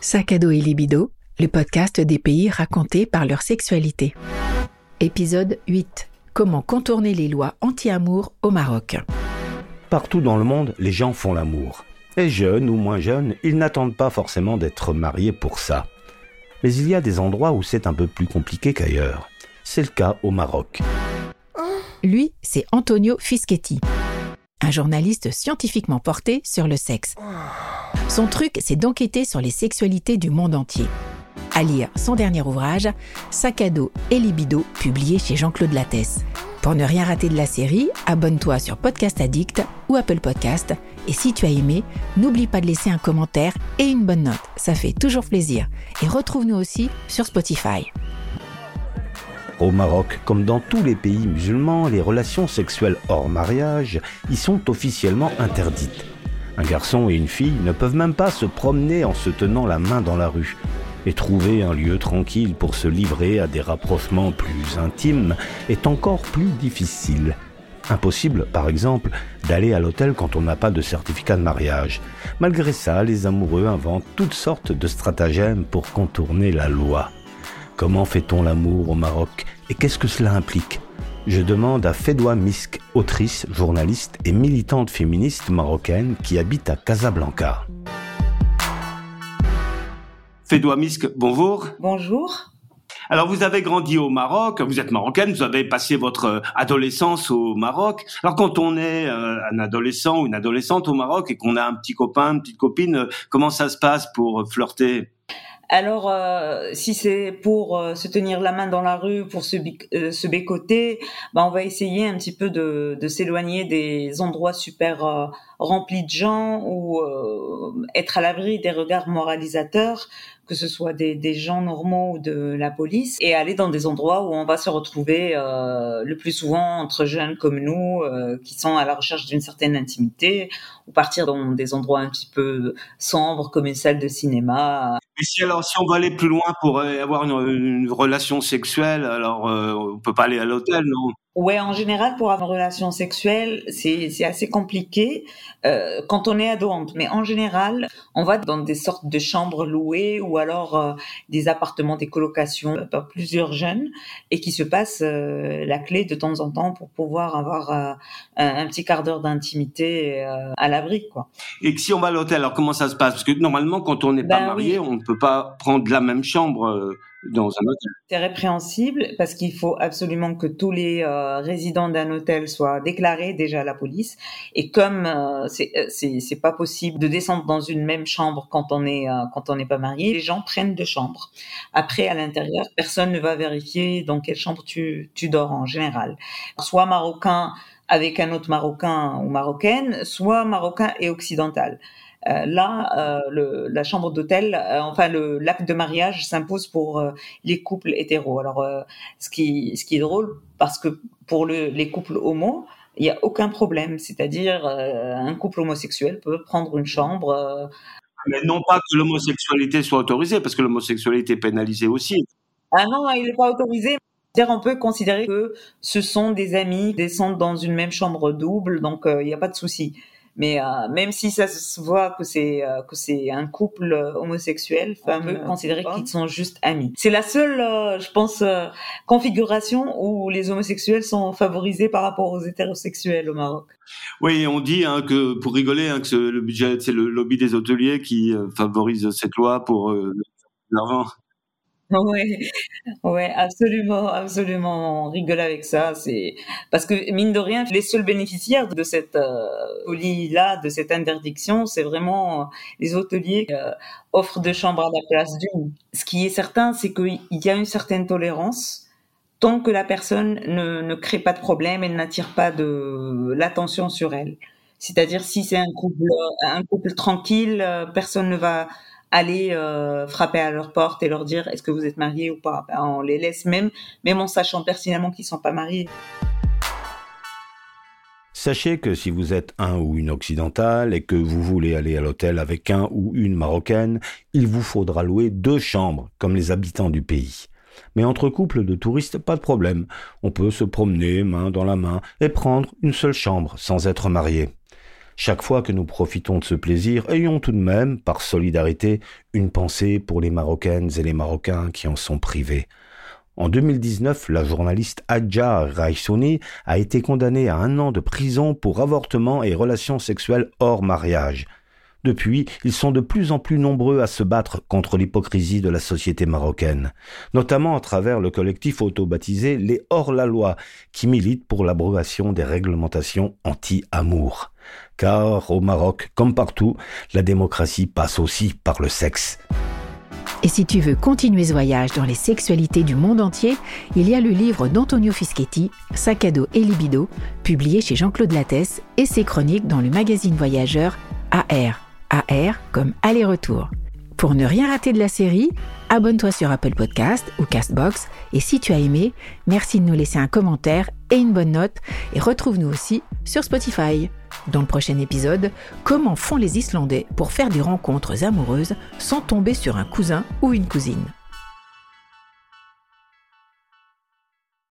[0.00, 4.14] Sac à dos et libido, le podcast des pays racontés par leur sexualité.
[5.00, 6.08] Épisode 8.
[6.34, 8.96] Comment contourner les lois anti-amour au Maroc.
[9.90, 11.84] Partout dans le monde, les gens font l'amour.
[12.16, 15.88] Et jeunes ou moins jeunes, ils n'attendent pas forcément d'être mariés pour ça.
[16.62, 19.28] Mais il y a des endroits où c'est un peu plus compliqué qu'ailleurs.
[19.64, 20.80] C'est le cas au Maroc.
[22.04, 23.80] Lui, c'est Antonio Fischetti,
[24.60, 27.16] un journaliste scientifiquement porté sur le sexe.
[28.08, 30.86] Son truc, c'est d'enquêter sur les sexualités du monde entier.
[31.54, 32.88] À lire son dernier ouvrage,
[33.30, 36.24] Sac à dos et libido, publié chez Jean-Claude Lattès.
[36.62, 40.74] Pour ne rien rater de la série, abonne-toi sur Podcast Addict ou Apple Podcast.
[41.06, 41.84] Et si tu as aimé,
[42.16, 44.40] n'oublie pas de laisser un commentaire et une bonne note.
[44.56, 45.68] Ça fait toujours plaisir.
[46.02, 47.92] Et retrouve-nous aussi sur Spotify.
[49.60, 54.70] Au Maroc, comme dans tous les pays musulmans, les relations sexuelles hors mariage y sont
[54.70, 56.06] officiellement interdites.
[56.58, 59.78] Un garçon et une fille ne peuvent même pas se promener en se tenant la
[59.78, 60.56] main dans la rue.
[61.06, 65.36] Et trouver un lieu tranquille pour se livrer à des rapprochements plus intimes
[65.68, 67.36] est encore plus difficile.
[67.88, 69.10] Impossible, par exemple,
[69.48, 72.00] d'aller à l'hôtel quand on n'a pas de certificat de mariage.
[72.40, 77.10] Malgré ça, les amoureux inventent toutes sortes de stratagèmes pour contourner la loi.
[77.76, 80.80] Comment fait-on l'amour au Maroc et qu'est-ce que cela implique?
[81.28, 87.66] Je demande à Fedoua Misk, autrice, journaliste et militante féministe marocaine qui habite à Casablanca.
[90.44, 91.66] Fedoua Misk, bonjour.
[91.80, 92.50] Bonjour.
[93.10, 97.54] Alors vous avez grandi au Maroc, vous êtes marocaine, vous avez passé votre adolescence au
[97.54, 98.06] Maroc.
[98.22, 101.64] Alors quand on est euh, un adolescent ou une adolescente au Maroc et qu'on a
[101.66, 105.10] un petit copain, une petite copine, comment ça se passe pour flirter?
[105.70, 109.56] Alors, euh, si c'est pour euh, se tenir la main dans la rue, pour se,
[109.94, 110.98] euh, bécoter,
[111.34, 116.08] ben on va essayer un petit peu de, de s'éloigner des endroits super remplis de
[116.08, 117.00] gens ou
[117.94, 120.08] être à l'abri des regards moralisateurs,
[120.46, 123.86] que ce soit des, des, gens normaux ou de la police, et aller dans des
[123.86, 128.02] endroits où on va se retrouver le plus souvent entre jeunes comme nous,
[128.44, 130.48] qui sont à la recherche d'une certaine intimité,
[130.86, 134.98] ou partir dans des endroits un petit peu sombres comme une salle de cinéma.
[135.20, 139.04] Et si alors si on veut aller plus loin pour avoir une, une relation sexuelle,
[139.04, 141.12] alors euh, on peut pas aller à l'hôtel, non?
[141.38, 145.24] Ouais, en général, pour avoir une relation sexuelle, c'est assez compliqué
[145.64, 146.72] euh, quand on est ado.
[146.96, 150.94] Mais en général, on va dans des sortes de chambres louées ou alors euh,
[151.28, 153.88] des appartements, des colocations par plusieurs jeunes
[154.32, 157.92] et qui se passent euh, la clé de temps en temps pour pouvoir avoir euh,
[158.36, 161.28] un, petit quart d'heure d'intimité euh, à l'abri, quoi.
[161.62, 163.12] Et si on va à l'hôtel, alors comment ça se passe?
[163.12, 164.88] Parce que normalement, quand on n'est Ben pas marié, oui.
[164.90, 166.98] on ne peut pas prendre la même chambre euh,
[168.08, 173.32] C'est répréhensible parce qu'il faut absolument que tous les euh, résidents d'un hôtel soient déclarés
[173.32, 174.16] déjà à la police.
[174.54, 178.86] Et comme euh, c'est c'est pas possible de descendre dans une même chambre quand on
[178.86, 181.30] est euh, quand on n'est pas marié, les gens prennent deux chambres.
[181.72, 186.16] Après à l'intérieur, personne ne va vérifier dans quelle chambre tu tu dors en général.
[186.60, 187.52] Soit marocain
[187.88, 191.80] avec un autre marocain ou marocaine, soit marocain et occidental.
[192.26, 197.02] Euh, là, euh, le, la chambre d'hôtel, euh, enfin le l'acte de mariage s'impose pour
[197.44, 198.40] les couples hétéros.
[198.40, 198.66] Alors,
[199.18, 203.10] ce qui ce qui est drôle, parce que pour le, les couples homo, il n'y
[203.10, 203.98] a aucun problème.
[203.98, 207.70] C'est-à-dire, un couple homosexuel peut prendre une chambre.
[208.26, 212.24] Mais non pas que l'homosexualité soit autorisée, parce que l'homosexualité est pénalisée aussi.
[212.72, 213.96] Ah non, il n'est pas autorisé.
[214.34, 218.32] C'est-à-dire, on peut considérer que ce sont des amis qui descendent dans une même chambre
[218.32, 219.94] double, donc euh, il n'y a pas de souci.
[220.38, 224.14] Mais euh, même si ça se voit que c'est euh, que c'est un couple euh,
[224.14, 226.92] homosexuel, on peut considérer qu'ils sont juste amis.
[226.96, 228.66] C'est la seule, euh, je pense, euh,
[229.06, 233.66] configuration où les homosexuels sont favorisés par rapport aux hétérosexuels au Maroc.
[234.20, 237.54] Oui, on dit hein, que pour rigoler hein, que le budget, c'est le lobby des
[237.54, 240.14] hôteliers qui euh, favorise cette loi pour euh,
[240.70, 241.06] l'argent.
[241.90, 242.38] Ouais,
[243.02, 245.06] ouais, absolument, absolument.
[245.06, 245.94] On rigole avec ça.
[245.94, 246.34] C'est
[246.70, 249.46] parce que mine de rien, les seuls bénéficiaires de cette euh,
[249.86, 252.44] folie-là, de cette interdiction, c'est vraiment euh,
[252.78, 253.70] les hôteliers qui euh,
[254.12, 255.72] offrent deux chambres à la place d'une.
[255.94, 258.86] Ce qui est certain, c'est qu'il y a une certaine tolérance
[259.40, 263.88] tant que la personne ne, ne crée pas de problème et n'attire pas de l'attention
[263.88, 264.36] sur elle.
[264.78, 266.04] C'est-à-dire si c'est un couple,
[266.42, 267.64] un couple tranquille,
[267.94, 268.68] personne ne va
[269.10, 272.36] aller euh, frapper à leur porte et leur dire est-ce que vous êtes mariés ou
[272.36, 272.64] pas?
[272.68, 273.70] Ben, on les laisse même,
[274.04, 275.88] même en sachant personnellement qu'ils sont pas mariés.
[278.32, 282.00] Sachez que si vous êtes un ou une occidentale et que vous voulez aller à
[282.00, 283.98] l'hôtel avec un ou une marocaine,
[284.32, 287.46] il vous faudra louer deux chambres, comme les habitants du pays.
[287.96, 289.86] Mais entre couples de touristes, pas de problème.
[290.22, 294.08] On peut se promener main dans la main et prendre une seule chambre sans être
[294.08, 294.50] marié.
[295.20, 299.00] Chaque fois que nous profitons de ce plaisir, ayons tout de même, par solidarité,
[299.32, 302.68] une pensée pour les Marocaines et les Marocains qui en sont privés.
[303.36, 308.80] En 2019, la journaliste Adja Raissouni a été condamnée à un an de prison pour
[308.80, 311.46] avortement et relations sexuelles hors mariage.
[312.04, 315.80] Depuis, ils sont de plus en plus nombreux à se battre contre l'hypocrisie de la
[315.80, 316.92] société marocaine,
[317.34, 320.54] notamment à travers le collectif auto-baptisé Les Hors-la-Loi,
[320.92, 324.52] qui milite pour l'abrogation des réglementations anti-amour.
[324.96, 326.76] Car au Maroc, comme partout,
[327.14, 329.38] la démocratie passe aussi par le sexe.
[330.42, 333.56] Et si tu veux continuer ce voyage dans les sexualités du monde entier,
[333.96, 337.08] il y a le livre d'Antonio Fischetti, Sac à dos et libido,
[337.42, 340.96] publié chez Jean-Claude Lattès, et ses chroniques dans le magazine voyageur
[341.32, 341.80] AR.
[342.10, 343.68] AR comme aller-retour.
[344.16, 345.50] Pour ne rien rater de la série,
[345.90, 349.12] abonne-toi sur Apple Podcast ou Castbox et si tu as aimé,
[349.46, 351.76] merci de nous laisser un commentaire et une bonne note
[352.14, 354.10] et retrouve-nous aussi sur Spotify.
[354.46, 355.50] Dans le prochain épisode,
[355.84, 360.54] comment font les Islandais pour faire des rencontres amoureuses sans tomber sur un cousin ou
[360.54, 361.04] une cousine?